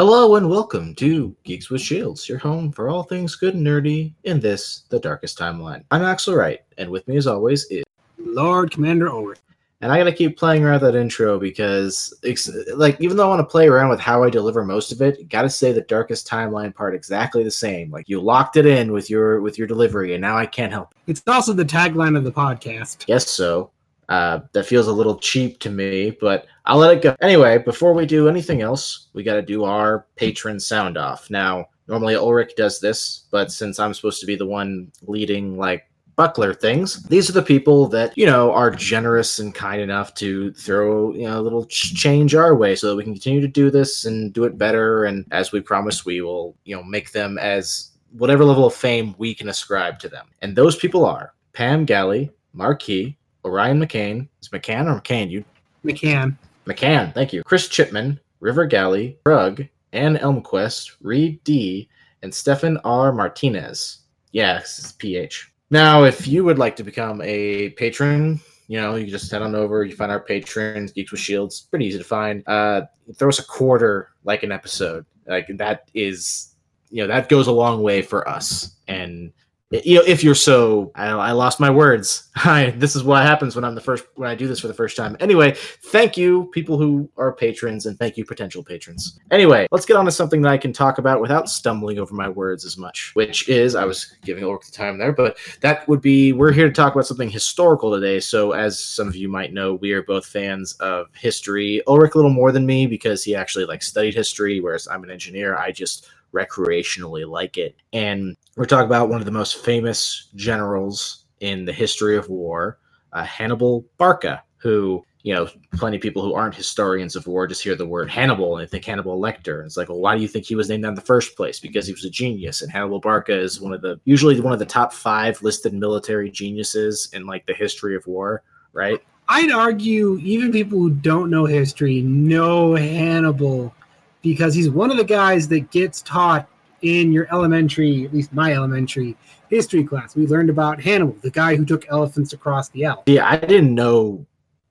[0.00, 4.14] Hello and welcome to Geeks with Shields, your home for all things good and nerdy
[4.24, 5.84] in this, the darkest timeline.
[5.90, 7.84] I'm Axle Wright, and with me as always is
[8.16, 9.36] Lord Commander Ulric.
[9.82, 13.46] and I gotta keep playing around that intro because, it's, like, even though I want
[13.46, 16.74] to play around with how I deliver most of it, gotta say the darkest timeline
[16.74, 17.90] part exactly the same.
[17.90, 20.94] Like you locked it in with your with your delivery, and now I can't help.
[21.08, 23.04] It's also the tagline of the podcast.
[23.04, 23.70] Guess so.
[24.10, 27.14] Uh, that feels a little cheap to me, but I'll let it go.
[27.22, 31.30] Anyway, before we do anything else, we got to do our patron sound off.
[31.30, 35.86] Now, normally Ulric does this, but since I'm supposed to be the one leading, like,
[36.16, 40.52] buckler things, these are the people that, you know, are generous and kind enough to
[40.54, 43.48] throw, you know, a little ch- change our way so that we can continue to
[43.48, 45.04] do this and do it better.
[45.04, 49.14] And as we promised, we will, you know, make them as whatever level of fame
[49.18, 50.26] we can ascribe to them.
[50.42, 54.28] And those people are Pam Galley, Marquis, Orion McCain.
[54.40, 55.30] Is McCann or McCain?
[55.30, 55.44] You
[55.84, 56.36] McCann.
[56.66, 57.42] McCann, thank you.
[57.42, 61.88] Chris Chipman, River Galley, Rug, Ann Elmquist, Reed D,
[62.22, 63.12] and Stefan R.
[63.12, 64.00] Martinez.
[64.32, 65.52] Yes, it's PH.
[65.70, 69.42] Now, if you would like to become a patron, you know, you can just head
[69.42, 69.84] on over.
[69.84, 71.60] You find our patrons, Geeks with Shields.
[71.60, 72.46] Pretty easy to find.
[72.46, 72.82] Uh,
[73.16, 75.04] throw us a quarter, like an episode.
[75.26, 76.54] Like that is,
[76.90, 78.76] you know, that goes a long way for us.
[78.86, 79.32] And
[79.70, 82.28] you know, if you're so, I, I lost my words.
[82.36, 84.74] Hi, this is what happens when I'm the first when I do this for the
[84.74, 85.16] first time.
[85.20, 85.54] Anyway,
[85.84, 89.18] thank you, people who are patrons, and thank you, potential patrons.
[89.30, 92.28] Anyway, let's get on to something that I can talk about without stumbling over my
[92.28, 93.12] words as much.
[93.14, 96.66] Which is, I was giving Ulric the time there, but that would be we're here
[96.66, 98.18] to talk about something historical today.
[98.18, 101.80] So, as some of you might know, we are both fans of history.
[101.86, 105.10] Ulric a little more than me because he actually like studied history, whereas I'm an
[105.10, 105.56] engineer.
[105.56, 107.76] I just recreationally like it.
[107.92, 112.78] And we're talking about one of the most famous generals in the history of war,
[113.12, 117.62] uh, Hannibal Barca, who, you know, plenty of people who aren't historians of war just
[117.62, 119.58] hear the word Hannibal and they think Hannibal Lecter.
[119.58, 121.36] And it's like, well, why do you think he was named that in the first
[121.36, 121.60] place?
[121.60, 122.62] Because he was a genius.
[122.62, 126.30] And Hannibal Barca is one of the, usually one of the top five listed military
[126.30, 128.42] geniuses in like the history of war,
[128.72, 129.02] right?
[129.28, 133.74] I'd argue even people who don't know history know Hannibal
[134.22, 136.48] because he's one of the guys that gets taught
[136.82, 139.16] in your elementary, at least my elementary
[139.48, 140.16] history class.
[140.16, 143.02] We learned about Hannibal, the guy who took elephants across the Alps.
[143.06, 144.24] Yeah, I didn't know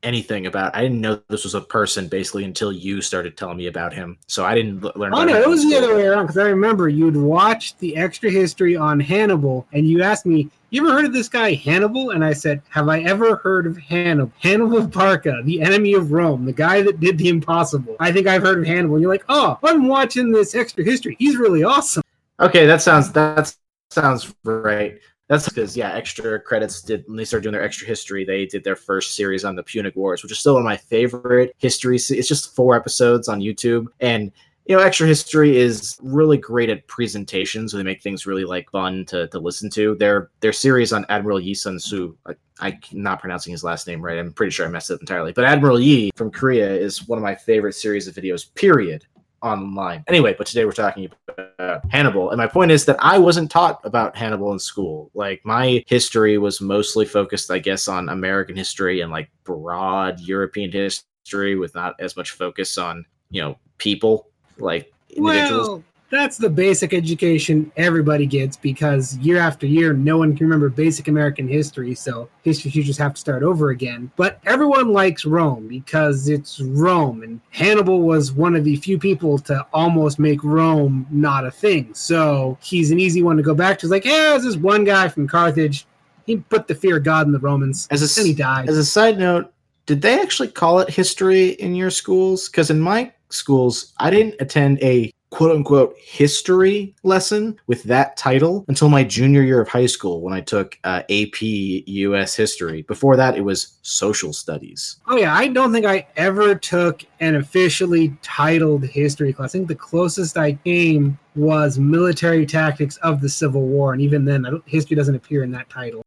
[0.04, 0.76] anything about.
[0.76, 4.18] I didn't know this was a person basically until you started telling me about him.
[4.28, 5.14] So I didn't l- learn.
[5.14, 8.30] Oh no, it was the other way around because I remember you'd watched the extra
[8.30, 12.12] history on Hannibal and you asked me, You ever heard of this guy Hannibal?
[12.12, 14.32] And I said, Have I ever heard of Hannibal?
[14.40, 17.96] Hannibal Barca, the enemy of Rome, the guy that did the impossible.
[18.00, 18.96] I think I've heard of Hannibal.
[18.96, 21.16] And you're like, Oh, I'm watching this extra history.
[21.20, 22.04] He's really awesome.
[22.40, 23.54] Okay, that sounds that
[23.92, 25.00] sounds right.
[25.30, 28.26] That's because yeah, extra credits did when they started doing their extra history.
[28.26, 30.76] They did their first series on the Punic Wars, which is still one of my
[30.76, 31.98] favorite history.
[31.98, 34.32] It's just four episodes on YouTube, and
[34.70, 37.72] you know, extra history is really great at presentations.
[37.72, 39.96] so they make things really like fun to, to listen to.
[39.96, 44.00] Their their series on Admiral Yi Sun Su, I, I'm not pronouncing his last name
[44.00, 44.18] right.
[44.18, 45.32] I'm pretty sure I messed it up entirely.
[45.32, 48.54] But Admiral Yi from Korea is one of my favorite series of videos.
[48.56, 49.06] Period
[49.42, 50.04] online.
[50.08, 52.30] Anyway, but today we're talking about Hannibal.
[52.32, 55.10] And my point is that I wasn't taught about Hannibal in school.
[55.14, 60.72] Like my history was mostly focused, I guess, on American history and like broad European
[60.72, 65.70] history with not as much focus on, you know, people like individuals.
[65.70, 70.70] Well, that's the basic education everybody gets because year after year, no one can remember
[70.70, 71.94] basic American history.
[71.96, 74.12] So history teachers have to start over again.
[74.16, 77.24] But everyone likes Rome because it's Rome.
[77.24, 81.94] And Hannibal was one of the few people to almost make Rome not a thing.
[81.94, 83.86] So he's an easy one to go back to.
[83.86, 85.86] It's like, yeah, there's this one guy from Carthage.
[86.26, 87.88] He put the fear of God in the Romans.
[87.92, 88.70] As a and he died.
[88.70, 89.52] As a side note,
[89.86, 92.50] did they actually call it history in your schools?
[92.50, 98.66] Because in my schools, I didn't attend a quote unquote history lesson with that title
[98.68, 102.82] until my junior year of high school when I took uh, AP US history.
[102.84, 104.98] Before that, it was social studies.
[105.08, 109.52] Oh yeah, I don't think I ever took an officially titled history class.
[109.52, 114.26] I think the closest I came was military tactics of the Civil War, and even
[114.26, 116.04] then, I don't, history doesn't appear in that title.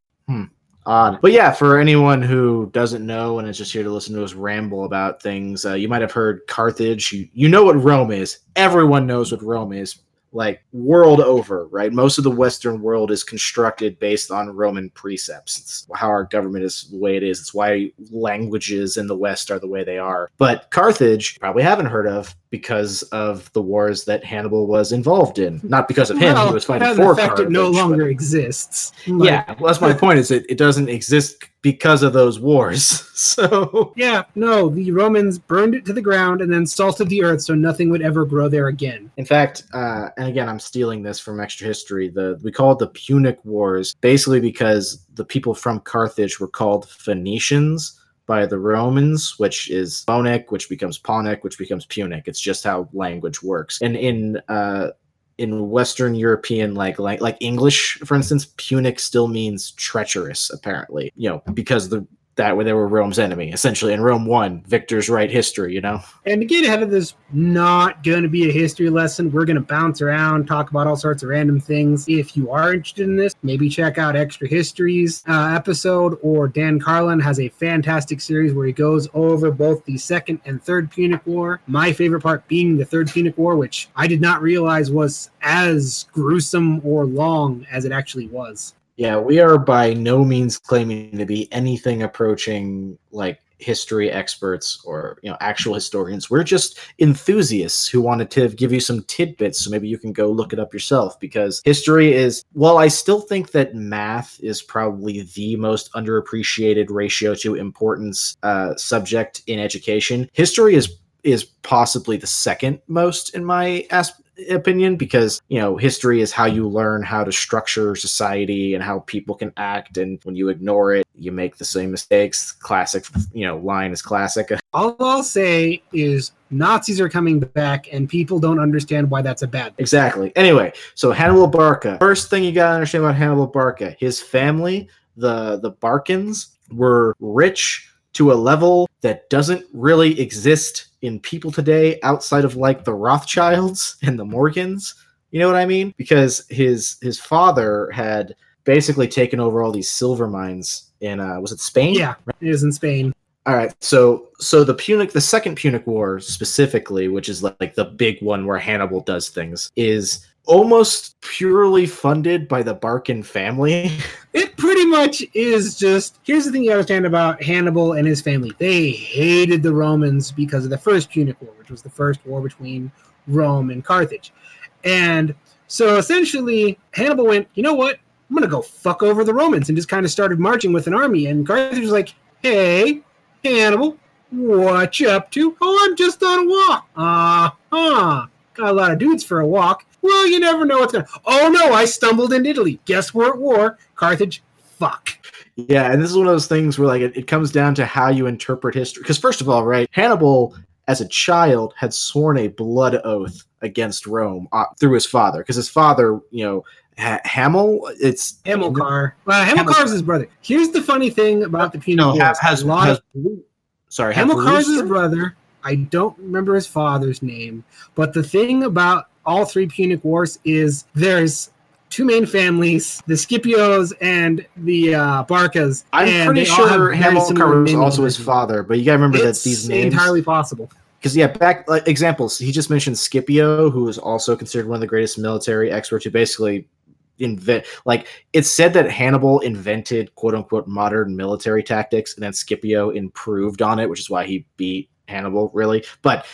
[0.84, 1.20] Odd.
[1.20, 4.34] But yeah, for anyone who doesn't know and is just here to listen to us
[4.34, 7.12] ramble about things, uh, you might have heard Carthage.
[7.12, 8.40] You, you know what Rome is.
[8.56, 10.00] Everyone knows what Rome is.
[10.34, 11.93] Like world over, right?
[11.93, 15.58] Most of the Western world is constructed based on Roman precepts.
[15.58, 17.38] It's how our government is the way it is.
[17.38, 20.31] It's why languages in the West are the way they are.
[20.38, 25.58] But Carthage, probably haven't heard of, because of the wars that Hannibal was involved in.
[25.64, 27.46] Not because of him, Well, he was fighting the for fact Carthage.
[27.46, 28.93] it no but- longer exists.
[29.08, 30.19] Like, yeah, well, that's my point.
[30.19, 33.08] Is it, it doesn't exist because of those wars.
[33.22, 37.40] So Yeah, no, the Romans burned it to the ground and then salted the earth
[37.43, 39.10] so nothing would ever grow there again.
[39.16, 42.08] In fact, uh, and again, I'm stealing this from extra history.
[42.08, 46.88] The we call it the Punic Wars, basically because the people from Carthage were called
[46.88, 52.24] Phoenicians by the Romans, which is Phoenic, which becomes Ponic, which becomes Punic.
[52.26, 53.80] It's just how language works.
[53.80, 54.90] And in uh,
[55.38, 60.50] in Western European, like like like English, for instance, Punic still means treacherous.
[60.50, 62.06] Apparently, you know, because the
[62.37, 64.62] that way they were Rome's enemy essentially, and Rome won.
[64.67, 66.00] Victors write history, you know.
[66.25, 69.31] And to get ahead of this, not going to be a history lesson.
[69.31, 72.06] We're going to bounce around, talk about all sorts of random things.
[72.08, 76.81] If you are interested in this, maybe check out Extra Histories uh, episode, or Dan
[76.81, 81.26] Carlin has a fantastic series where he goes over both the Second and Third Punic
[81.26, 81.61] War.
[81.67, 86.06] My favorite part being the Third Punic War, which I did not realize was as
[86.12, 88.75] gruesome or long as it actually was.
[89.02, 95.19] Yeah, we are by no means claiming to be anything approaching like history experts or
[95.25, 96.31] you know actual historians.
[96.31, 100.31] We're just enthusiasts who wanted to give you some tidbits so maybe you can go
[100.31, 105.22] look it up yourself because history is well, I still think that math is probably
[105.34, 110.31] the most underappreciated ratio to importance uh, subject in education.
[110.32, 114.12] History is is possibly the second most in my as-
[114.50, 119.00] opinion because you know history is how you learn how to structure society and how
[119.00, 119.99] people can act.
[119.99, 122.52] And when you ignore it you make the same mistakes.
[122.52, 124.50] Classic you know line is classic.
[124.73, 129.46] All I'll say is Nazis are coming back, and people don't understand why that's a
[129.46, 129.82] bad thing.
[129.82, 130.32] exactly.
[130.37, 131.99] Anyway so hannibal barca.
[131.99, 137.88] First thing you gotta understand about hannibal barca his family the the barkins were rich
[138.14, 143.97] to a level that doesn't really exist in people today outside of like the Rothschilds
[144.03, 144.94] and the Morgans.
[145.31, 145.94] You know what I mean?
[145.97, 151.53] Because his his father had basically taken over all these silver mines in uh was
[151.53, 151.94] it Spain?
[151.94, 153.12] Yeah, it is in Spain.
[153.44, 153.75] All right.
[153.81, 158.47] So so the Punic the second Punic War specifically, which is like the big one
[158.47, 163.90] where Hannibal does things, is almost purely funded by the Barkin family.
[164.34, 166.18] It pretty much is just.
[166.22, 168.50] Here's the thing you understand about Hannibal and his family.
[168.56, 172.40] They hated the Romans because of the First Punic War, which was the first war
[172.40, 172.90] between
[173.26, 174.32] Rome and Carthage.
[174.84, 175.34] And
[175.66, 177.98] so essentially, Hannibal went, you know what?
[178.30, 180.86] I'm going to go fuck over the Romans and just kind of started marching with
[180.86, 181.26] an army.
[181.26, 183.02] And Carthage was like, hey,
[183.44, 183.98] Hannibal,
[184.30, 185.54] what you up to?
[185.60, 186.88] Oh, I'm just on a walk.
[186.96, 188.26] Uh huh.
[188.54, 189.84] Got a lot of dudes for a walk.
[190.02, 191.10] Well, you never know what's going to.
[191.25, 192.81] Oh no, I stumbled in Italy.
[192.84, 193.78] Guess we're at war.
[193.94, 195.10] Carthage, fuck.
[195.56, 197.84] Yeah, and this is one of those things where like it, it comes down to
[197.87, 199.02] how you interpret history.
[199.02, 200.56] Because first of all, right, Hannibal
[200.88, 205.38] as a child had sworn a blood oath against Rome uh, through his father.
[205.40, 206.64] Because his father, you know,
[206.99, 209.14] ha- Hamil, it's Hamilcar.
[209.25, 210.28] Well, Hamilcar's his brother.
[210.40, 212.20] Here's the funny thing about the Punic No, Wars.
[212.20, 213.38] has, has, a lot has of
[213.88, 215.37] sorry, has Hamilcar's his brother.
[215.62, 217.62] I don't remember his father's name,
[217.94, 221.50] but the thing about all three Punic Wars is there's
[221.90, 225.84] two main families: the Scipios and the uh, Barcas.
[225.92, 229.19] I'm pretty they all have sure Hamilcar was also his father, but you gotta remember
[229.26, 230.70] It's that these names entirely possible.
[230.98, 232.38] because yeah, back like examples.
[232.38, 236.11] He just mentioned Scipio, who is also considered one of the greatest military experts who
[236.11, 236.66] basically
[237.18, 242.90] invent like it's said that Hannibal invented quote unquote modern military tactics and then Scipio
[242.90, 245.85] improved on it, which is why he beat Hannibal really.
[246.00, 246.26] But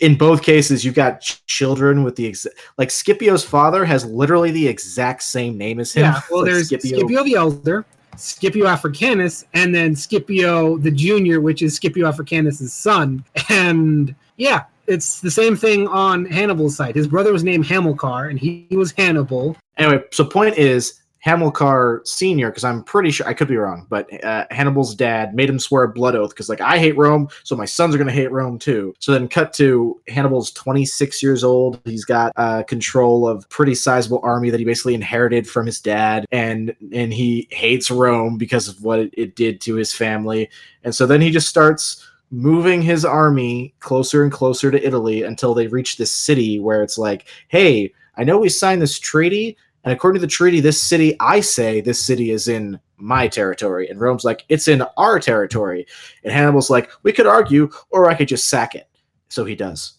[0.00, 2.46] in both cases, you've got ch- children with the ex-
[2.78, 6.02] like Scipio's father has literally the exact same name as him.
[6.04, 7.06] Yeah, well, Like, there's Scipio.
[7.22, 7.84] the Elder,
[8.16, 13.24] Scipio Africanus, and then Scipio the Junior, which is Scipio Africanus' son.
[13.48, 16.96] And yeah, it's the same thing on Hannibal's side.
[16.96, 19.56] His brother was named Hamilcar, and he, he was Hannibal.
[19.76, 24.24] Anyway, so point is Hamilcar Senior, because I'm pretty sure I could be wrong, but
[24.24, 27.54] uh, Hannibal's dad made him swear a blood oath because like I hate Rome, so
[27.54, 28.94] my sons are gonna hate Rome too.
[28.98, 31.80] So then cut to Hannibal's 26 years old.
[31.84, 36.26] He's got uh, control of pretty sizable army that he basically inherited from his dad,
[36.32, 40.48] and and he hates Rome because of what it, it did to his family.
[40.84, 45.52] And so then he just starts moving his army closer and closer to Italy until
[45.52, 49.92] they reach this city where it's like, hey, I know we signed this treaty, and
[49.92, 53.88] according to the treaty, this city, I say this city is in my territory.
[53.88, 55.86] And Rome's like, it's in our territory.
[56.22, 58.88] And Hannibal's like, we could argue, or I could just sack it.
[59.28, 59.94] So he does.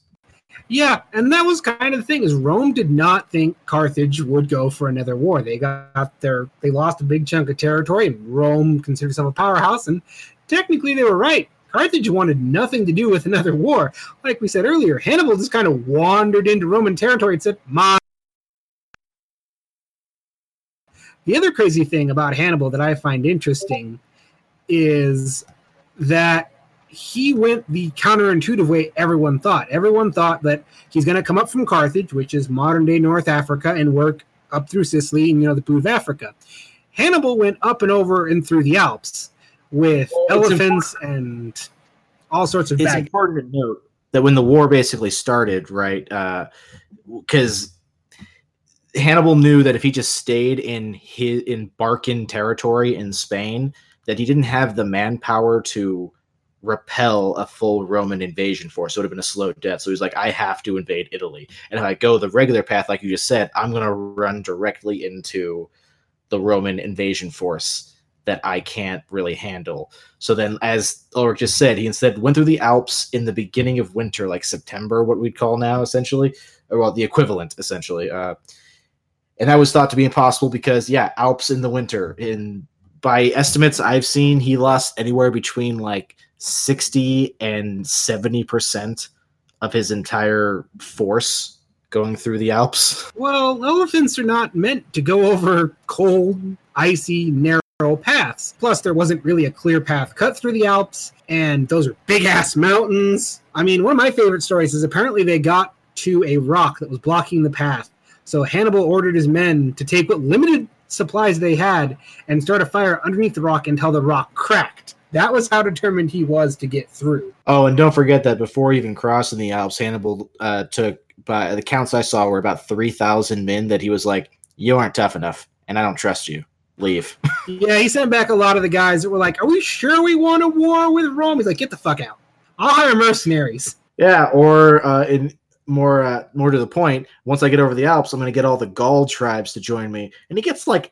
[0.67, 4.47] Yeah, and that was kind of the thing is Rome did not think Carthage would
[4.47, 5.41] go for another war.
[5.41, 9.87] They got their they lost a big chunk of territory, Rome considered itself a powerhouse,
[9.87, 10.01] and
[10.47, 11.49] technically they were right.
[11.73, 13.91] Carthage wanted nothing to do with another war.
[14.23, 18.00] Like we said earlier, Hannibal just kind of wandered into Roman territory and said, "My."
[21.25, 23.99] The other crazy thing about Hannibal that I find interesting
[24.67, 25.45] is
[25.99, 26.51] that
[26.87, 29.69] he went the counterintuitive way everyone thought.
[29.69, 33.27] Everyone thought that he's going to come up from Carthage, which is modern day North
[33.27, 36.33] Africa, and work up through Sicily and you know the boot of Africa.
[36.91, 39.31] Hannibal went up and over and through the Alps
[39.71, 41.69] with elephants and
[42.29, 42.81] all sorts of.
[42.81, 43.07] It's baggage.
[43.07, 46.03] important to note that when the war basically started, right?
[47.07, 47.67] Because uh,
[48.95, 53.73] Hannibal knew that if he just stayed in his in Barkin territory in Spain,
[54.05, 56.11] that he didn't have the manpower to
[56.61, 58.93] repel a full Roman invasion force.
[58.93, 59.81] So it would have been a slow death.
[59.81, 61.49] So he's like, I have to invade Italy.
[61.71, 64.41] And if I go the regular path, like you just said, I'm going to run
[64.41, 65.69] directly into
[66.29, 67.95] the Roman invasion force
[68.25, 69.91] that I can't really handle.
[70.19, 73.79] So then, as Ulric just said, he instead went through the Alps in the beginning
[73.79, 76.35] of winter, like September, what we'd call now, essentially,
[76.69, 78.11] or well, the equivalent, essentially.
[78.11, 78.35] Uh,
[79.41, 82.15] and that was thought to be impossible because, yeah, Alps in the winter.
[82.19, 82.67] In
[83.01, 89.09] by estimates I've seen, he lost anywhere between like 60 and 70%
[89.61, 91.57] of his entire force
[91.89, 93.11] going through the Alps.
[93.15, 96.39] Well, elephants are not meant to go over cold,
[96.75, 97.61] icy, narrow
[97.99, 98.53] paths.
[98.59, 102.25] Plus, there wasn't really a clear path cut through the Alps, and those are big
[102.25, 103.41] ass mountains.
[103.55, 106.89] I mean, one of my favorite stories is apparently they got to a rock that
[106.89, 107.90] was blocking the path.
[108.31, 111.97] So Hannibal ordered his men to take what limited supplies they had
[112.29, 114.95] and start a fire underneath the rock until the rock cracked.
[115.11, 117.33] That was how determined he was to get through.
[117.47, 121.61] Oh, and don't forget that before even crossing the Alps, Hannibal uh, took, by the
[121.61, 125.49] counts I saw, were about 3,000 men that he was like, You aren't tough enough,
[125.67, 126.45] and I don't trust you.
[126.77, 127.17] Leave.
[127.49, 130.01] yeah, he sent back a lot of the guys that were like, Are we sure
[130.01, 131.37] we want a war with Rome?
[131.37, 132.17] He's like, Get the fuck out.
[132.57, 133.75] I'll hire mercenaries.
[133.97, 135.37] Yeah, or uh, in
[135.71, 138.35] more uh, more to the point, once I get over the Alps, I'm going to
[138.35, 140.91] get all the Gaul tribes to join me, and he gets like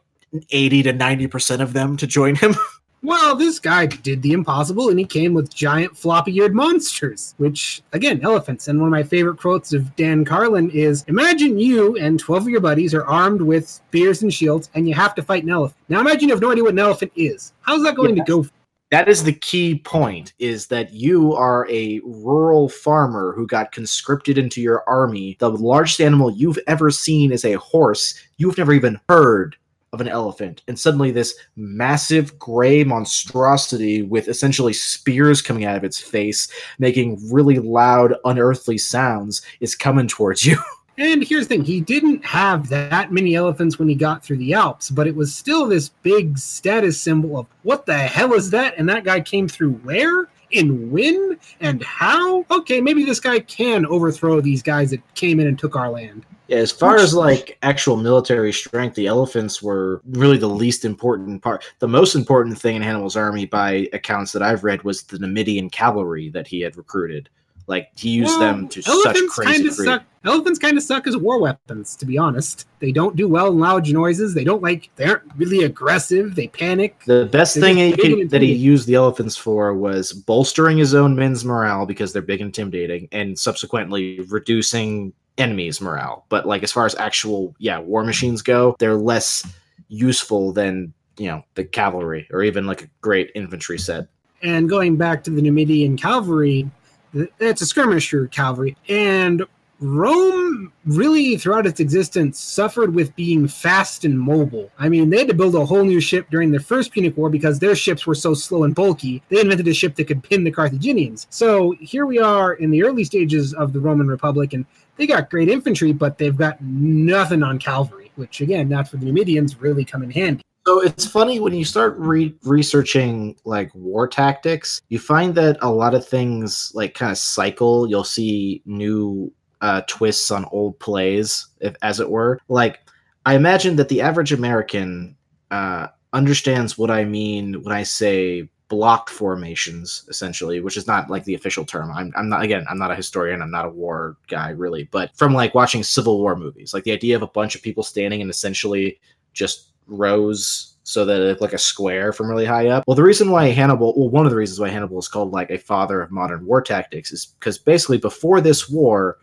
[0.50, 2.56] 80 to 90 percent of them to join him.
[3.02, 7.82] Well, this guy did the impossible and he came with giant floppy eared monsters, which,
[7.94, 8.68] again, elephants.
[8.68, 12.50] And one of my favorite quotes of Dan Carlin is Imagine you and 12 of
[12.50, 15.80] your buddies are armed with spears and shields and you have to fight an elephant.
[15.88, 17.54] Now imagine you have no idea what an elephant is.
[17.62, 18.46] How's that going to go?
[18.92, 24.40] That is the key point is that you are a rural farmer who got conscripted
[24.40, 25.38] into your army.
[25.40, 28.20] The largest animal you've ever seen is a horse.
[28.38, 29.56] You've never even heard
[29.94, 35.84] of an elephant, and suddenly this massive gray monstrosity with essentially spears coming out of
[35.84, 36.48] its face,
[36.80, 40.58] making really loud, unearthly sounds, is coming towards you.
[41.00, 44.54] And here's the thing he didn't have that many elephants when he got through the
[44.54, 48.76] Alps, but it was still this big status symbol of what the hell is that?
[48.78, 50.28] And that guy came through where?
[50.54, 52.46] and when and how?
[52.52, 56.26] Okay, maybe this guy can overthrow these guys that came in and took our land.
[56.48, 61.44] Yeah, as far as like actual military strength, the elephants were really the least important
[61.44, 61.64] part.
[61.78, 65.70] The most important thing in Hannibal's army, by accounts that I've read, was the Numidian
[65.70, 67.30] cavalry that he had recruited.
[67.70, 69.86] Like he used well, them to such crazy degree.
[69.86, 70.04] Suck.
[70.26, 72.68] Elephants kind of suck as war weapons, to be honest.
[72.80, 74.34] They don't do well in loud noises.
[74.34, 74.90] They don't like.
[74.96, 76.36] They aren't really aggressive.
[76.36, 77.00] They panic.
[77.06, 81.16] The best thing he can, that he used the elephants for was bolstering his own
[81.16, 86.26] men's morale because they're big and intimidating, and subsequently reducing enemies' morale.
[86.28, 89.48] But like as far as actual yeah war machines go, they're less
[89.90, 94.08] useful than you know the cavalry or even like a great infantry set.
[94.42, 96.70] And going back to the Numidian cavalry,
[97.14, 99.44] it's a skirmisher cavalry, and
[99.82, 104.70] Rome really, throughout its existence, suffered with being fast and mobile.
[104.78, 107.30] I mean, they had to build a whole new ship during the First Punic War
[107.30, 109.24] because their ships were so slow and bulky.
[109.30, 111.28] They invented a ship that could pin the Carthaginians.
[111.30, 114.66] So here we are in the early stages of the Roman Republic, and
[114.98, 119.06] they got great infantry, but they've got nothing on cavalry, which again, that's where the
[119.06, 120.44] Numidians really come in handy.
[120.68, 125.72] So it's funny when you start re- researching like war tactics, you find that a
[125.72, 127.90] lot of things like kind of cycle.
[127.90, 132.40] You'll see new uh, twists on old plays, if, as it were.
[132.50, 132.80] Like
[133.26, 135.16] I imagine that the average American
[135.52, 141.24] uh, understands what I mean when I say block formations, essentially, which is not like
[141.24, 141.92] the official term.
[141.92, 145.16] I'm, I'm not again, I'm not a historian, I'm not a war guy really, but
[145.16, 148.22] from like watching Civil War movies, like the idea of a bunch of people standing
[148.22, 149.00] and essentially
[149.34, 152.84] just rows so that it looked like a square from really high up.
[152.88, 155.52] Well, the reason why Hannibal, well, one of the reasons why Hannibal is called like
[155.52, 159.18] a father of modern war tactics is because basically before this war,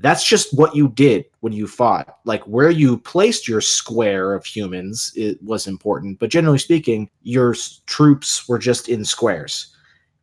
[0.00, 2.18] that's just what you did when you fought.
[2.24, 7.56] Like where you placed your square of humans it was important, but generally speaking, your
[7.86, 9.74] troops were just in squares.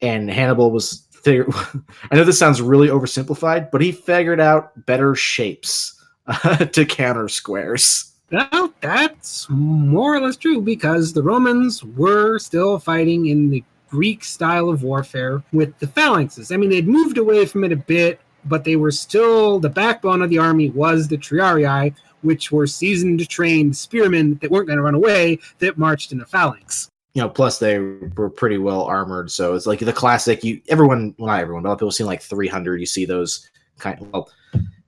[0.01, 1.01] and Hannibal was.
[1.11, 1.47] Figure-
[2.11, 5.99] I know this sounds really oversimplified, but he figured out better shapes
[6.71, 8.13] to counter squares.
[8.31, 14.23] Well, that's more or less true because the Romans were still fighting in the Greek
[14.23, 16.53] style of warfare with the phalanxes.
[16.53, 20.21] I mean, they'd moved away from it a bit, but they were still the backbone
[20.21, 24.83] of the army was the triarii, which were seasoned, trained spearmen that weren't going to
[24.83, 26.89] run away that marched in a phalanx.
[27.13, 30.43] You know, plus they were pretty well armored, so it's like the classic.
[30.43, 32.79] You everyone, well, not everyone, but a lot of people see like 300.
[32.79, 34.01] You see those kind.
[34.01, 34.29] Of, well,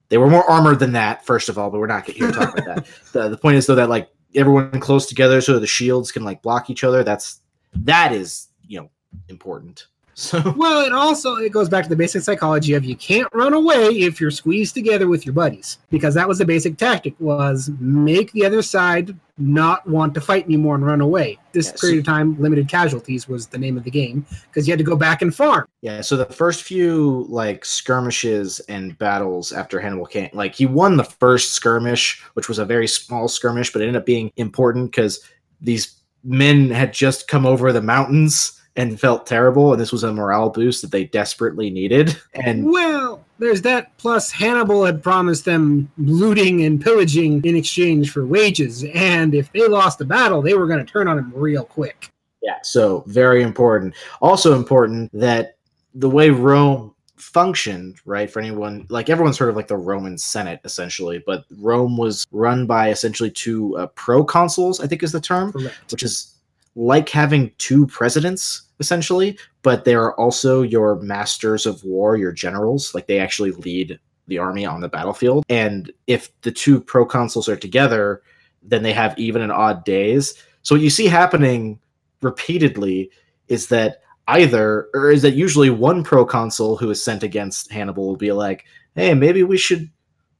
[0.08, 2.58] they were more armored than that, first of all, but we're not here to talk
[2.58, 2.86] about that.
[3.12, 6.42] The, the point is though that like everyone close together so the shields can like
[6.42, 7.02] block each other.
[7.04, 7.40] That's
[7.74, 8.90] that is you know
[9.28, 9.86] important.
[10.14, 13.54] So Well, it also it goes back to the basic psychology of you can't run
[13.54, 17.70] away if you're squeezed together with your buddies because that was the basic tactic was
[17.78, 21.38] make the other side not want to fight anymore and run away.
[21.52, 24.78] This period of time, limited casualties was the name of the game because you had
[24.78, 25.66] to go back and farm.
[25.80, 30.96] yeah, so the first few like skirmishes and battles after Hannibal came, like he won
[30.96, 34.90] the first skirmish, which was a very small skirmish, but it ended up being important
[34.90, 35.20] because
[35.60, 40.12] these men had just come over the mountains and felt terrible, and this was a
[40.12, 42.16] morale boost that they desperately needed.
[42.34, 43.96] And Well, there's that.
[43.98, 49.66] Plus, Hannibal had promised them looting and pillaging in exchange for wages, and if they
[49.66, 52.10] lost the battle, they were going to turn on him real quick.
[52.42, 53.94] Yeah, so very important.
[54.20, 55.56] Also important that
[55.94, 58.30] the way Rome functioned, right?
[58.30, 62.66] For anyone, like everyone's heard of like the Roman Senate, essentially, but Rome was run
[62.66, 65.92] by essentially two uh, proconsuls, I think is the term, Correct.
[65.92, 66.34] which is
[66.76, 72.94] like having two presidents, essentially, but they are also your masters of war, your generals.
[72.94, 75.44] Like they actually lead the army on the battlefield.
[75.48, 78.22] And if the two proconsuls are together,
[78.62, 80.34] then they have even and odd days.
[80.62, 81.80] So what you see happening
[82.20, 83.10] repeatedly
[83.48, 88.16] is that either or is that usually one proconsul who is sent against Hannibal will
[88.16, 89.90] be like, "Hey, maybe we should,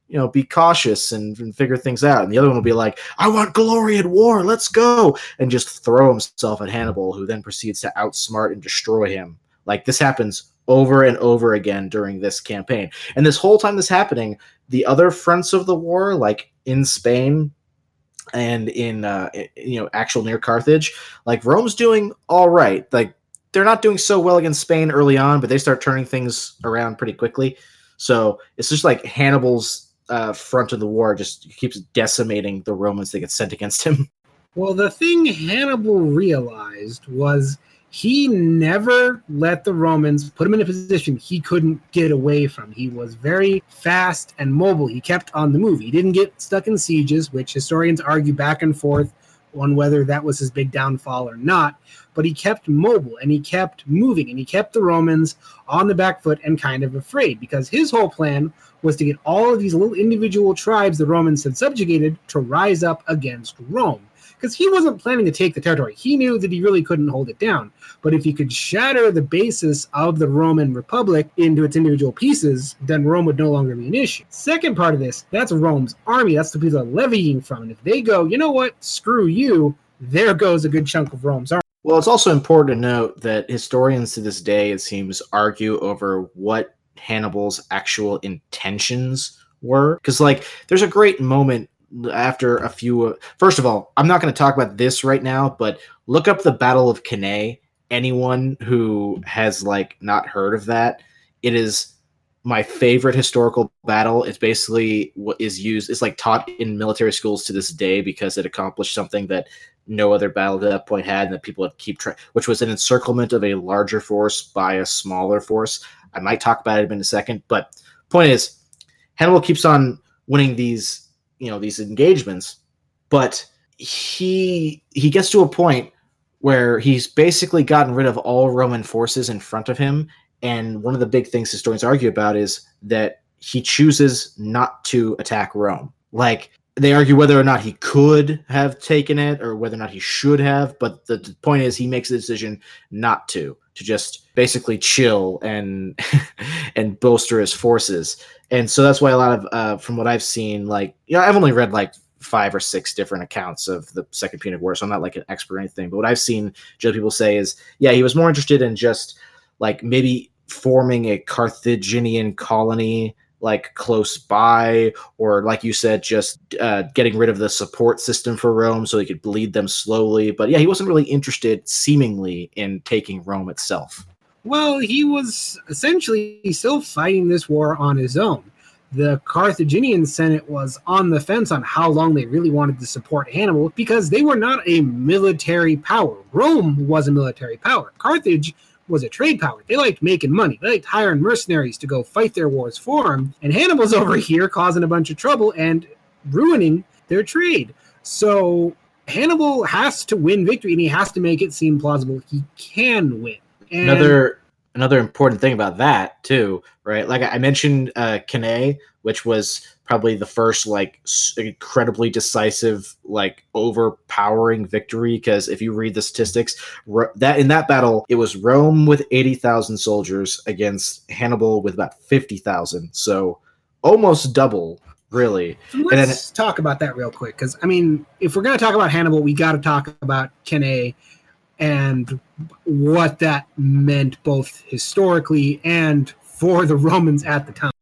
[0.09, 2.73] you know, be cautious and, and figure things out," and the other one will be
[2.73, 7.27] like, "I want glory and war, let's go," and just throw himself at Hannibal, who
[7.27, 9.39] then proceeds to outsmart and destroy him.
[9.67, 13.89] Like this happens over and over again during this campaign, and this whole time this
[13.89, 14.37] happening,
[14.69, 17.53] the other fronts of the war, like in Spain
[18.35, 20.95] and in uh, you know actual near Carthage,
[21.27, 22.91] like Rome's doing all right.
[22.93, 23.15] Like
[23.53, 26.99] they're not doing so well against Spain early on, but they start turning things around
[26.99, 27.57] pretty quickly.
[27.97, 33.11] So it's just like Hannibal's uh, front of the war just keeps decimating the Romans
[33.13, 34.11] that get sent against him.
[34.55, 37.59] Well, the thing Hannibal realized was
[37.91, 42.73] he never let the Romans put him in a position he couldn't get away from.
[42.73, 44.87] He was very fast and mobile.
[44.87, 45.81] He kept on the move.
[45.81, 49.13] He didn't get stuck in sieges, which historians argue back and forth
[49.57, 51.81] on whether that was his big downfall or not.
[52.19, 55.37] But he kept mobile and he kept moving and he kept the Romans
[55.69, 58.53] on the back foot and kind of afraid because his whole plan
[58.83, 62.83] was to get all of these little individual tribes the Romans had subjugated to rise
[62.83, 64.05] up against Rome
[64.35, 65.95] because he wasn't planning to take the territory.
[65.95, 67.71] He knew that he really couldn't hold it down.
[68.03, 72.75] But if he could shatter the basis of the Roman Republic into its individual pieces,
[72.81, 74.25] then Rome would no longer be an issue.
[74.29, 76.35] Second part of this, that's Rome's army.
[76.35, 77.63] That's the people they're levying from.
[77.63, 81.25] And if they go, you know what, screw you, there goes a good chunk of
[81.25, 81.63] Rome's army.
[81.89, 86.29] Well, it's also important to note that historians to this day, it seems, argue over
[86.35, 89.95] what Hannibal's actual intentions were.
[89.95, 91.71] Because, like, there's a great moment
[92.13, 93.17] after a few.
[93.39, 96.43] First of all, I'm not going to talk about this right now, but look up
[96.43, 97.59] the Battle of Cannae.
[97.91, 101.03] Anyone who has, like, not heard of that,
[101.41, 101.95] it is
[102.45, 104.25] my favorite historical battle.
[104.25, 108.37] It's basically what is used, it's like taught in military schools to this day because
[108.37, 109.49] it accomplished something that
[109.89, 112.63] no other battle at that point had, and that people had keep track, which was
[112.63, 115.85] an encirclement of a larger force by a smaller force.
[116.15, 117.75] I might talk about it in a second, but
[118.09, 118.57] point is,
[119.15, 122.57] Hannibal keeps on winning these, you know, these engagements,
[123.09, 123.45] but
[123.79, 125.93] he he gets to a point
[126.41, 130.09] where he's basically gotten rid of all Roman forces in front of him,
[130.43, 135.17] and one of the big things historians argue about is that he chooses not to
[135.19, 135.93] attack Rome.
[136.13, 139.91] Like they argue whether or not he could have taken it or whether or not
[139.91, 142.61] he should have, but the, the point is he makes the decision
[142.91, 145.99] not to, to just basically chill and
[146.77, 148.17] and bolster his forces.
[148.51, 151.23] And so that's why a lot of uh, from what I've seen, like you know,
[151.23, 154.85] I've only read like five or six different accounts of the Second Punic War, so
[154.85, 155.91] I'm not like an expert or anything.
[155.91, 159.19] But what I've seen, just people say is, yeah, he was more interested in just
[159.59, 166.83] like maybe forming a Carthaginian colony like close by or like you said just uh,
[166.95, 170.49] getting rid of the support system for rome so he could bleed them slowly but
[170.49, 174.07] yeah he wasn't really interested seemingly in taking rome itself
[174.45, 178.43] Well, he was essentially still fighting this war on his own.
[178.93, 183.31] The Carthaginian Senate was on the fence on how long they really wanted to support
[183.31, 186.17] Hannibal because they were not a military power.
[186.33, 187.93] Rome was a military power.
[187.99, 188.55] Carthage
[188.89, 189.63] was a trade power.
[189.67, 190.59] They liked making money.
[190.61, 193.35] They liked hiring mercenaries to go fight their wars for them.
[193.43, 195.87] And Hannibal's over here causing a bunch of trouble and
[196.31, 197.75] ruining their trade.
[198.03, 198.75] So
[199.07, 203.23] Hannibal has to win victory and he has to make it seem plausible he can
[203.23, 203.37] win.
[203.71, 204.41] And another
[204.75, 207.09] another important thing about that too, right?
[207.09, 211.01] Like I mentioned, uh, Cannae, which was probably the first like
[211.37, 215.17] incredibly decisive, like overpowering victory.
[215.17, 216.63] Because if you read the statistics,
[217.17, 222.01] that in that battle, it was Rome with eighty thousand soldiers against Hannibal with about
[222.03, 222.91] fifty thousand.
[222.93, 223.41] So
[223.83, 225.59] almost double really.
[225.73, 228.63] Let's and then, talk about that real quick, because I mean, if we're going to
[228.63, 230.95] talk about Hannibal, we got to talk about Cannae
[231.59, 232.21] and
[232.65, 237.73] what that meant both historically and for the Romans at the time.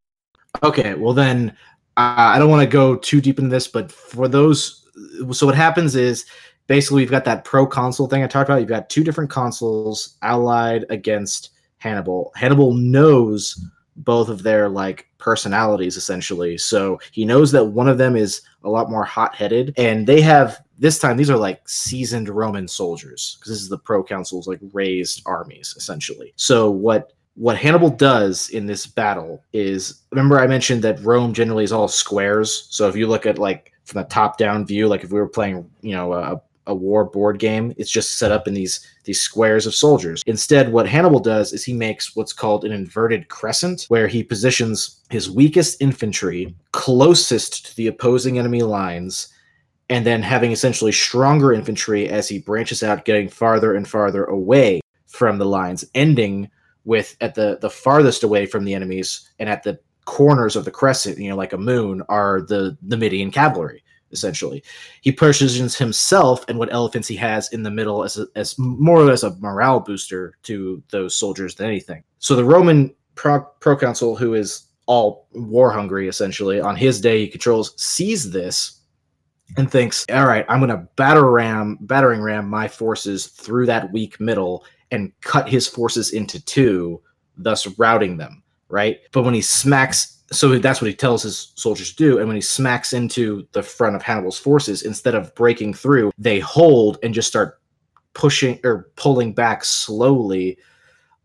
[0.63, 1.55] Okay, well then,
[1.97, 4.87] I don't want to go too deep into this, but for those,
[5.31, 6.25] so what happens is
[6.67, 8.59] basically we've got that proconsul thing I talked about.
[8.59, 12.31] You've got two different consoles allied against Hannibal.
[12.35, 13.59] Hannibal knows
[13.97, 16.57] both of their like personalities essentially.
[16.57, 20.61] So he knows that one of them is a lot more hot-headed and they have
[20.77, 25.23] this time these are like seasoned Roman soldiers because this is the proconsul's like raised
[25.25, 26.31] armies essentially.
[26.35, 31.63] So what what Hannibal does in this battle is remember I mentioned that Rome generally
[31.63, 32.67] is all squares.
[32.71, 35.29] So if you look at like from the top down view like if we were
[35.29, 37.73] playing, you know, a a war board game.
[37.77, 40.21] It's just set up in these these squares of soldiers.
[40.27, 45.01] Instead, what Hannibal does is he makes what's called an inverted crescent, where he positions
[45.09, 49.29] his weakest infantry closest to the opposing enemy lines,
[49.89, 54.81] and then having essentially stronger infantry as he branches out, getting farther and farther away
[55.07, 56.49] from the lines, ending
[56.87, 60.71] with at the the farthest away from the enemies and at the corners of the
[60.71, 64.63] crescent, you know, like a moon, are the Median cavalry essentially.
[65.01, 68.97] He positions himself and what elephants he has in the middle as, a, as more
[68.97, 72.05] or less a morale booster to those soldiers than anything.
[72.19, 77.27] So the Roman pro- proconsul, who is all war hungry essentially, on his day he
[77.27, 78.79] controls, sees this
[79.57, 83.91] and thinks, all right, I'm going to batter ram, battering ram my forces through that
[83.91, 87.01] weak middle and cut his forces into two,
[87.37, 88.43] thus routing them.
[88.69, 88.99] Right.
[89.11, 92.17] But when he smacks so that's what he tells his soldiers to do.
[92.17, 96.39] And when he smacks into the front of Hannibal's forces, instead of breaking through, they
[96.39, 97.61] hold and just start
[98.13, 100.57] pushing or pulling back slowly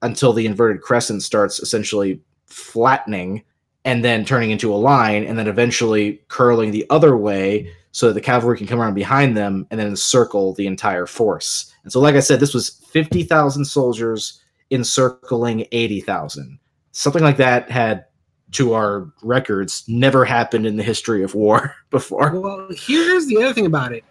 [0.02, 3.42] until the inverted crescent starts essentially flattening
[3.84, 8.14] and then turning into a line and then eventually curling the other way so that
[8.14, 11.72] the cavalry can come around behind them and then encircle the entire force.
[11.84, 16.58] And so, like I said, this was 50,000 soldiers encircling 80,000.
[16.92, 18.06] Something like that had
[18.52, 22.38] to our records never happened in the history of war before.
[22.38, 24.04] Well, here's the other thing about it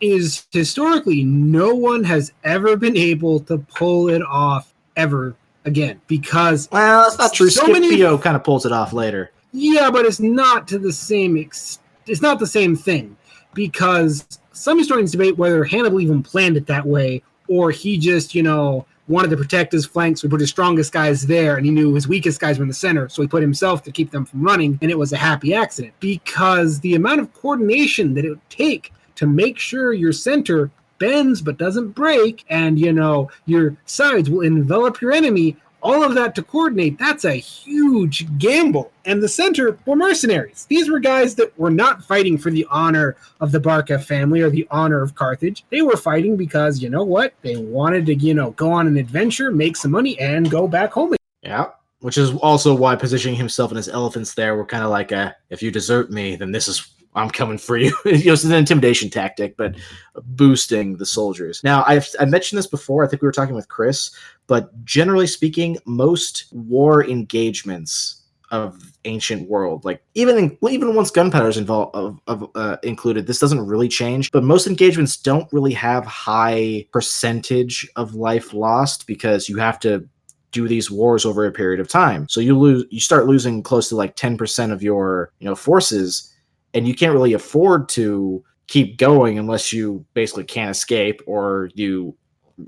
[0.00, 6.68] is historically no one has ever been able to pull it off ever again because
[6.70, 8.22] well that's not true so Scipio many...
[8.22, 12.22] kind of pulls it off later yeah but it's not to the same ex- it's
[12.22, 13.16] not the same thing
[13.58, 18.42] because some historians debate whether hannibal even planned it that way or he just you
[18.42, 20.22] know wanted to protect his flanks.
[20.22, 22.74] We put his strongest guys there, and he knew his weakest guys were in the
[22.74, 23.08] center.
[23.08, 25.94] So he put himself to keep them from running, and it was a happy accident
[25.98, 31.42] because the amount of coordination that it would take to make sure your center bends
[31.42, 36.34] but doesn't break, and you know your sides will envelop your enemy all of that
[36.34, 38.92] to coordinate, that's a huge gamble.
[39.04, 40.66] And the center were mercenaries.
[40.68, 44.50] These were guys that were not fighting for the honor of the Barca family or
[44.50, 45.64] the honor of Carthage.
[45.70, 47.34] They were fighting because, you know what?
[47.42, 50.92] They wanted to, you know, go on an adventure, make some money, and go back
[50.92, 51.14] home.
[51.42, 51.70] Yeah.
[52.00, 55.34] Which is also why positioning himself and his elephants there were kind of like a
[55.50, 57.96] if you desert me, then this is I'm coming for you.
[58.04, 59.74] you know, it's an intimidation tactic, but
[60.22, 61.62] boosting the soldiers.
[61.64, 63.04] Now, I've I mentioned this before.
[63.04, 64.10] I think we were talking with Chris,
[64.46, 68.18] but generally speaking, most war engagements
[68.50, 73.26] of ancient world like even in, even once gunpowder is involved of, of uh, included
[73.26, 79.06] this doesn't really change but most engagements don't really have high percentage of life lost
[79.06, 80.06] because you have to
[80.50, 83.90] do these wars over a period of time so you lose you start losing close
[83.90, 86.32] to like 10% of your you know forces
[86.74, 92.14] and you can't really afford to keep going unless you basically can't escape or you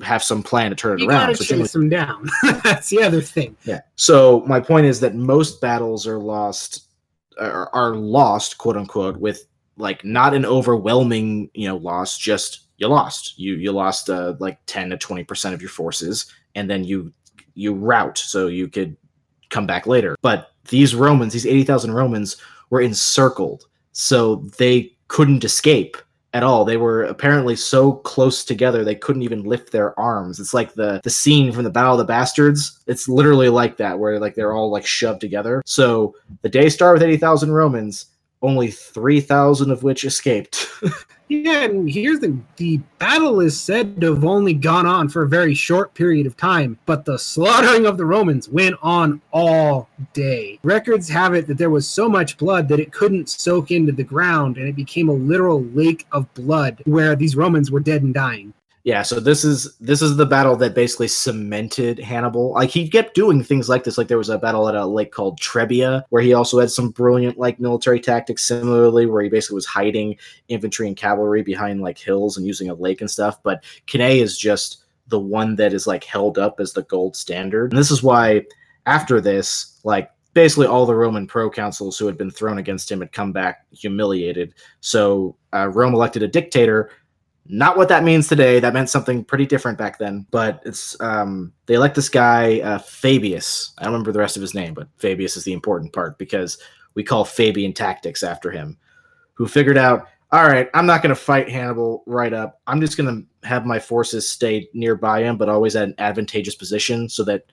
[0.03, 1.31] have some plan to turn it you around.
[1.31, 2.29] You so chase them down.
[2.65, 3.57] That's the other thing.
[3.65, 3.81] Yeah.
[3.97, 6.89] So my point is that most battles are lost,
[7.39, 12.17] are, are lost, quote unquote, with like not an overwhelming, you know, loss.
[12.17, 13.39] Just you lost.
[13.39, 17.13] You you lost uh, like ten to twenty percent of your forces, and then you
[17.55, 18.97] you route so you could
[19.51, 20.17] come back later.
[20.23, 22.37] But these Romans, these 80,000 Romans,
[22.71, 23.67] were encircled,
[24.01, 25.97] so they couldn't escape
[26.33, 26.65] at all.
[26.65, 30.39] They were apparently so close together they couldn't even lift their arms.
[30.41, 32.81] It's like the the scene from the Battle of the Bastards.
[32.87, 35.63] It's literally like that, where like they're all like shoved together.
[35.67, 38.07] So the day started with 80,000 Romans,
[38.43, 40.69] only 3,000 of which escaped.
[41.31, 45.29] Yeah, and here's the the battle is said to have only gone on for a
[45.29, 50.59] very short period of time, but the slaughtering of the Romans went on all day.
[50.65, 54.03] Records have it that there was so much blood that it couldn't soak into the
[54.03, 58.13] ground, and it became a literal lake of blood where these Romans were dead and
[58.13, 58.53] dying.
[58.83, 62.53] Yeah, so this is this is the battle that basically cemented Hannibal.
[62.53, 63.99] Like he kept doing things like this.
[63.99, 66.89] Like there was a battle at a lake called Trebia, where he also had some
[66.89, 68.45] brilliant like military tactics.
[68.45, 70.17] Similarly, where he basically was hiding
[70.49, 73.43] infantry and cavalry behind like hills and using a lake and stuff.
[73.43, 77.73] But Cannae is just the one that is like held up as the gold standard.
[77.73, 78.47] And this is why
[78.87, 83.13] after this, like basically all the Roman proconsuls who had been thrown against him had
[83.13, 84.55] come back humiliated.
[84.81, 86.91] So uh, Rome elected a dictator
[87.47, 88.61] not what that means today.
[88.61, 90.27] That meant something pretty different back then.
[90.31, 93.73] But it's um, they elect this guy uh, Fabius.
[93.79, 96.59] I don't remember the rest of his name, but Fabius is the important part because
[96.95, 98.79] we call Fabian tactics after him,
[99.35, 100.07] who figured out.
[100.33, 102.61] All right, I'm not going to fight Hannibal right up.
[102.69, 106.55] I'm just going to have my forces stay nearby him, but always at an advantageous
[106.55, 107.47] position so that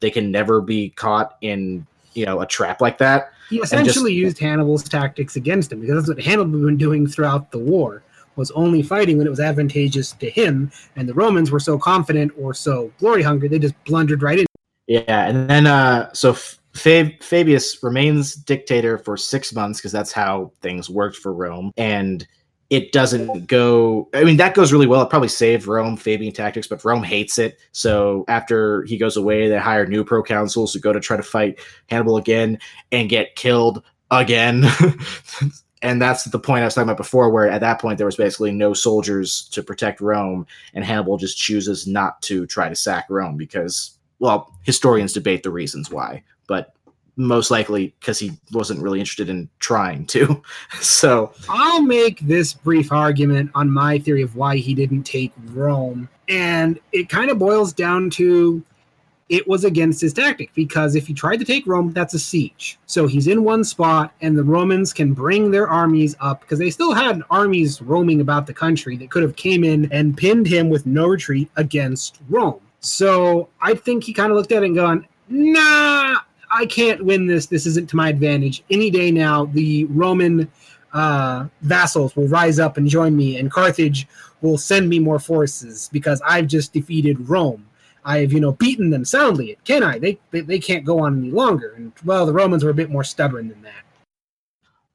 [0.00, 3.32] they can never be caught in you know a trap like that.
[3.50, 7.06] He essentially just, used Hannibal's tactics against him because that's what Hannibal had been doing
[7.06, 8.02] throughout the war
[8.36, 12.32] was only fighting when it was advantageous to him, and the Romans were so confident
[12.38, 14.46] or so glory hungry they just blundered right in.
[14.86, 20.52] Yeah, and then uh, so Fab- Fabius remains dictator for six months because that's how
[20.60, 22.26] things worked for Rome, and
[22.70, 24.08] it doesn't go.
[24.12, 25.02] I mean, that goes really well.
[25.02, 27.58] It probably saved Rome Fabian tactics, but Rome hates it.
[27.72, 31.60] So after he goes away, they hire new proconsuls who go to try to fight
[31.88, 32.58] Hannibal again
[32.90, 34.64] and get killed again.
[35.86, 38.16] and that's the point I was talking about before, where at that point there was
[38.16, 40.44] basically no soldiers to protect Rome,
[40.74, 45.50] and Hannibal just chooses not to try to sack Rome because, well, historians debate the
[45.52, 46.74] reasons why, but
[47.14, 50.42] most likely because he wasn't really interested in trying to.
[50.80, 56.08] so I'll make this brief argument on my theory of why he didn't take Rome,
[56.28, 58.60] and it kind of boils down to
[59.28, 62.78] it was against his tactic because if he tried to take Rome, that's a siege.
[62.86, 66.70] So he's in one spot, and the Romans can bring their armies up because they
[66.70, 70.68] still had armies roaming about the country that could have came in and pinned him
[70.68, 72.60] with no retreat against Rome.
[72.80, 76.18] So I think he kind of looked at it and gone, "Nah,
[76.50, 77.46] I can't win this.
[77.46, 78.62] This isn't to my advantage.
[78.70, 80.48] Any day now, the Roman
[80.92, 84.06] uh, vassals will rise up and join me, and Carthage
[84.40, 87.66] will send me more forces because I've just defeated Rome."
[88.06, 89.98] I've you know beaten them soundly Can I?
[89.98, 91.74] They, they they can't go on any longer.
[91.76, 93.82] And well, the Romans were a bit more stubborn than that.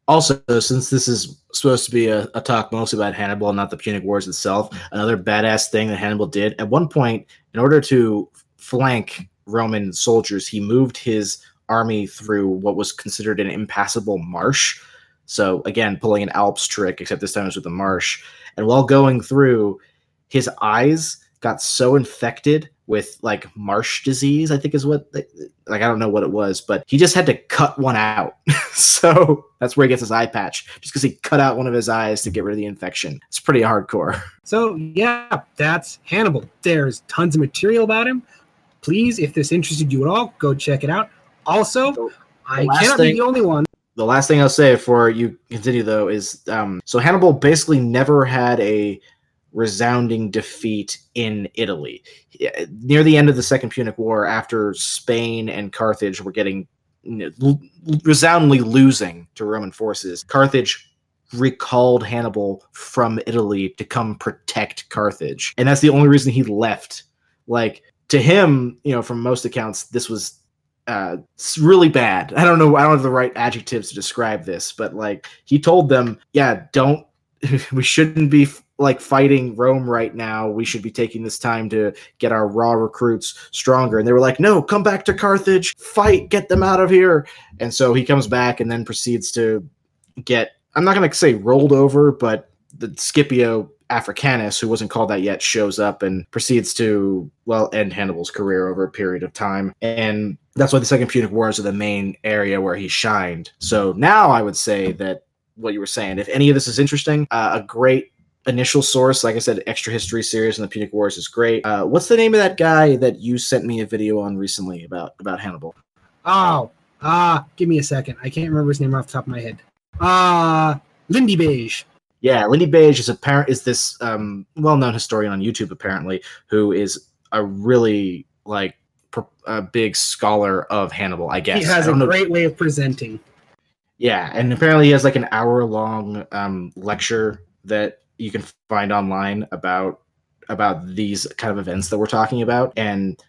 [0.08, 3.70] Also, since this is supposed to be a, a talk mostly about Hannibal and not
[3.70, 7.80] the Punic Wars itself, another badass thing that Hannibal did at one point, in order
[7.82, 14.82] to flank Roman soldiers, he moved his army through what was considered an impassable marsh.
[15.26, 18.24] So again, pulling an Alps trick, except this time it was with a marsh.
[18.58, 19.80] And while going through,
[20.28, 25.26] his eyes got so infected with like marsh disease, I think is what they,
[25.68, 28.38] like I don't know what it was, but he just had to cut one out.
[28.74, 31.74] so that's where he gets his eye patch, just because he cut out one of
[31.74, 33.20] his eyes to get rid of the infection.
[33.28, 34.22] It's pretty hardcore.
[34.44, 36.44] So yeah, that's Hannibal.
[36.62, 38.22] There's tons of material about him.
[38.82, 41.10] Please, if this interested you at all, go check it out.
[41.46, 42.10] Also,
[42.46, 43.64] I cannot thing, be the only one.
[43.96, 48.26] The last thing I'll say before you continue though is um, so Hannibal basically never
[48.26, 49.00] had a
[49.54, 52.04] resounding defeat in Italy.
[52.82, 56.68] Near the end of the Second Punic War, after Spain and Carthage were getting
[58.04, 60.88] resoundingly losing to Roman forces, Carthage
[61.34, 65.54] recalled Hannibal from Italy to come protect Carthage.
[65.58, 67.04] And that's the only reason he left.
[67.48, 70.40] Like, to him, you know, from most accounts, this was
[70.88, 71.18] uh,
[71.60, 72.34] really bad.
[72.34, 72.76] I don't know.
[72.76, 76.66] I don't have the right adjectives to describe this, but like he told them, yeah,
[76.74, 77.06] don't,
[77.72, 78.48] we shouldn't be
[78.82, 80.50] like fighting Rome right now.
[80.50, 84.00] We should be taking this time to get our raw recruits stronger.
[84.00, 87.28] And they were like, no, come back to Carthage, fight, get them out of here.
[87.60, 89.68] And so he comes back and then proceeds to
[90.26, 95.10] get, I'm not going to say rolled over, but the Scipio Africanus, who wasn't called
[95.10, 99.34] that yet, shows up and proceeds to, well, end Hannibal's career over a period of
[99.34, 99.74] time.
[99.82, 103.52] And that's why the Second Punic Wars are the main area where he shined.
[103.60, 106.80] So now I would say that what you were saying, if any of this is
[106.80, 108.11] interesting, uh, a great
[108.48, 111.66] initial source, like I said, Extra History series and the Punic Wars is great.
[111.66, 114.84] Uh, what's the name of that guy that you sent me a video on recently
[114.86, 115.76] about about Hannibal?
[116.26, 118.18] Oh, ah, give me a second.
[118.24, 119.58] I can't remember his name off the top of my head.
[120.00, 120.76] Uh
[121.12, 121.84] Lindybeige.
[122.22, 127.44] Yeah, Lindybeige is apparent is this um, well-known historian on YouTube apparently who is a
[127.44, 128.76] really like
[129.12, 131.30] pr- a big scholar of Hannibal.
[131.30, 133.20] I guess He has a know- great way of presenting.
[133.98, 139.48] Yeah, and apparently he has like an hour-long um, lecture that you can find online
[139.52, 140.02] about
[140.50, 143.22] about these kind of events that we're talking about, and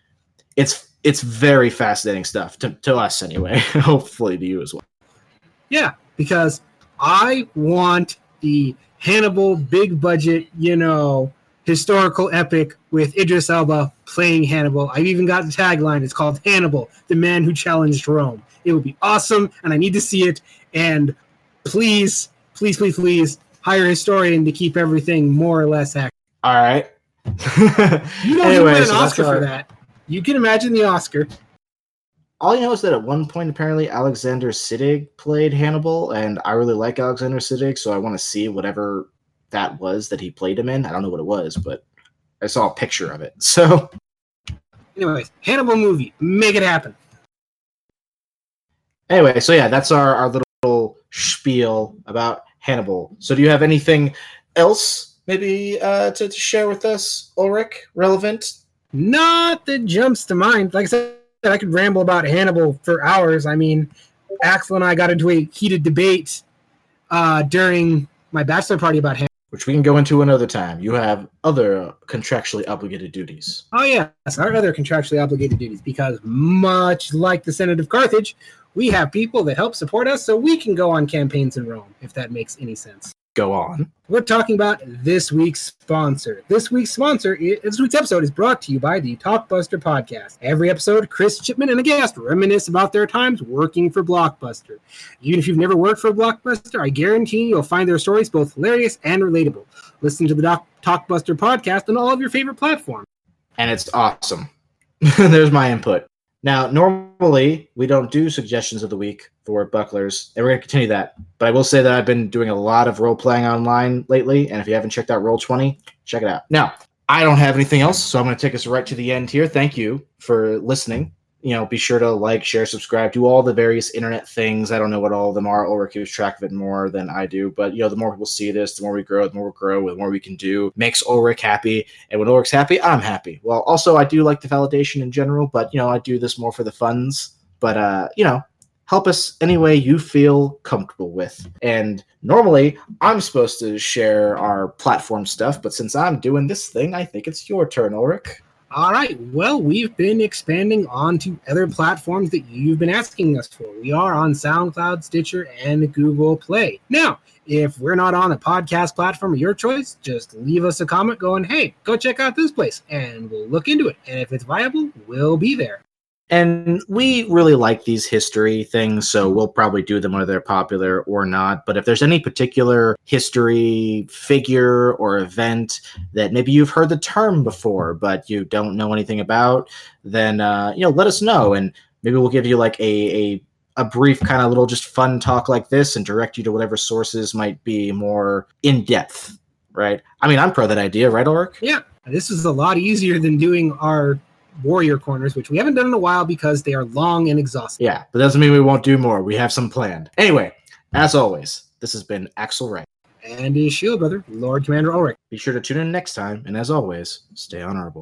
[0.57, 3.59] it's it's very fascinating stuff to, to us anyway.
[3.73, 4.85] Hopefully to you as well.
[5.69, 6.61] Yeah, because
[7.01, 11.33] I want the Hannibal big budget, you know,
[11.65, 14.91] historical epic with Idris Elba playing Hannibal.
[14.91, 16.03] I've even got the tagline.
[16.03, 18.43] It's called Hannibal, the man who challenged Rome.
[18.65, 20.41] It would be awesome, and I need to see it.
[20.75, 21.17] And
[21.65, 26.13] please, please, please, please hire a historian to keep everything more or less accurate.
[26.45, 26.91] All right.
[28.25, 29.71] You don't even Anyway, win an so Oscar our- for that.
[30.09, 31.27] You can imagine the Oscar.
[32.41, 36.53] All you know is that at one point, apparently, Alexander Siddig played Hannibal, and I
[36.53, 39.11] really like Alexander Siddig, so I want to see whatever
[39.51, 40.85] that was that he played him in.
[40.85, 41.85] I don't know what it was, but
[42.43, 43.35] I saw a picture of it.
[43.41, 43.89] So,
[44.97, 46.95] Anyways, Hannibal movie, make it happen.
[49.09, 53.15] anyway, so yeah, that's our, our little spiel about Hannibal.
[53.19, 54.15] So, do you have anything
[54.57, 57.73] else maybe uh, to, to share with us, Ulric?
[57.95, 58.55] Relevant?
[58.93, 60.73] Not that jumps to mind.
[60.73, 63.47] Like I said, I could ramble about Hannibal for hours.
[63.47, 63.91] I mean,
[64.45, 66.43] Axle and I got into a heated debate
[67.11, 69.29] uh, during my bachelor party about Hannibal.
[69.51, 70.79] Which we can go into another time.
[70.81, 73.65] You have other contractually obligated duties.
[73.73, 78.35] Oh, yes, our other contractually obligated duties, because much like the Senate of Carthage,
[78.75, 81.95] we have people that help support us so we can go on campaigns in Rome,
[82.01, 83.13] if that makes any sense.
[83.35, 83.91] Go on.
[84.09, 86.43] We're talking about this week's sponsor.
[86.49, 90.37] This week's sponsor, this week's episode is brought to you by the Talkbuster podcast.
[90.43, 94.77] Every episode, Chris Chipman and a guest reminisce about their times working for Blockbuster.
[95.23, 98.99] Even if you've never worked for Blockbuster, I guarantee you'll find their stories both hilarious
[99.03, 99.65] and relatable.
[100.03, 103.07] Listen to the Doc- Talkbuster podcast on all of your favorite platforms.
[103.57, 104.51] and it's awesome.
[105.17, 106.05] There's my input.
[106.43, 110.67] Now, normally we don't do suggestions of the week for bucklers, and we're going to
[110.67, 111.15] continue that.
[111.39, 114.51] But I will say that I've been doing a lot of role playing online lately,
[114.51, 116.43] and if you haven't checked out Roll Twenty, check it out.
[116.51, 116.75] Now,
[117.09, 119.31] I don't have anything else, so I'm going to take us right to the end
[119.31, 119.47] here.
[119.47, 121.13] Thank you for listening.
[121.43, 124.71] You know, be sure to like, share, subscribe, do all the various internet things.
[124.71, 125.67] I don't know what all of them are.
[125.67, 128.27] Ulric keeps track of it more than I do, but you know, the more people
[128.27, 130.73] see this, the more we grow, the more we grow, the more we can do.
[130.77, 133.41] Makes Ulric happy, and when Ulric's happy, I'm happy.
[133.43, 136.39] Well, also I do like the validation in general, but you know, I do this
[136.39, 137.37] more for the funds.
[137.61, 138.43] But uh, you know,
[138.93, 141.49] help us any way you feel comfortable with.
[141.63, 146.95] And normally I'm supposed to share our platform stuff, but since I'm doing this thing,
[146.95, 148.43] I think it's your turn, Ulric.
[148.75, 149.21] All right.
[149.33, 153.67] Well, we've been expanding onto other platforms that you've been asking us for.
[153.83, 156.81] We are on SoundCloud, Stitcher, and Google Play.
[156.89, 160.87] Now, if we're not on a podcast platform of your choice, just leave us a
[160.87, 163.97] comment going, hey, go check out this place, and we'll look into it.
[164.07, 165.83] And if it's viable, we'll be there.
[166.33, 171.03] And we really like these history things, so we'll probably do them whether they're popular
[171.03, 171.67] or not.
[171.67, 175.83] But if there's any particular history figure or event
[176.15, 179.69] that maybe you've heard the term before, but you don't know anything about,
[180.05, 181.71] then uh, you know, let us know, and
[182.03, 183.43] maybe we'll give you like a a,
[183.77, 186.79] a brief kind of little just fun talk like this, and direct you to whatever
[186.79, 189.37] sources might be more in depth.
[189.73, 190.01] Right?
[190.23, 191.57] I mean, I'm pro that idea, right, Ulric?
[191.61, 194.19] Yeah, this is a lot easier than doing our
[194.63, 197.85] warrior corners, which we haven't done in a while because they are long and exhausting.
[197.87, 199.23] Yeah, but doesn't mean we won't do more.
[199.23, 200.11] We have some planned.
[200.19, 200.53] Anyway,
[200.93, 202.87] as always, this has been Axle Wright.
[203.25, 205.15] And his shield brother, Lord Commander Ulric.
[205.31, 208.01] Be sure to tune in next time, and as always, stay honorable.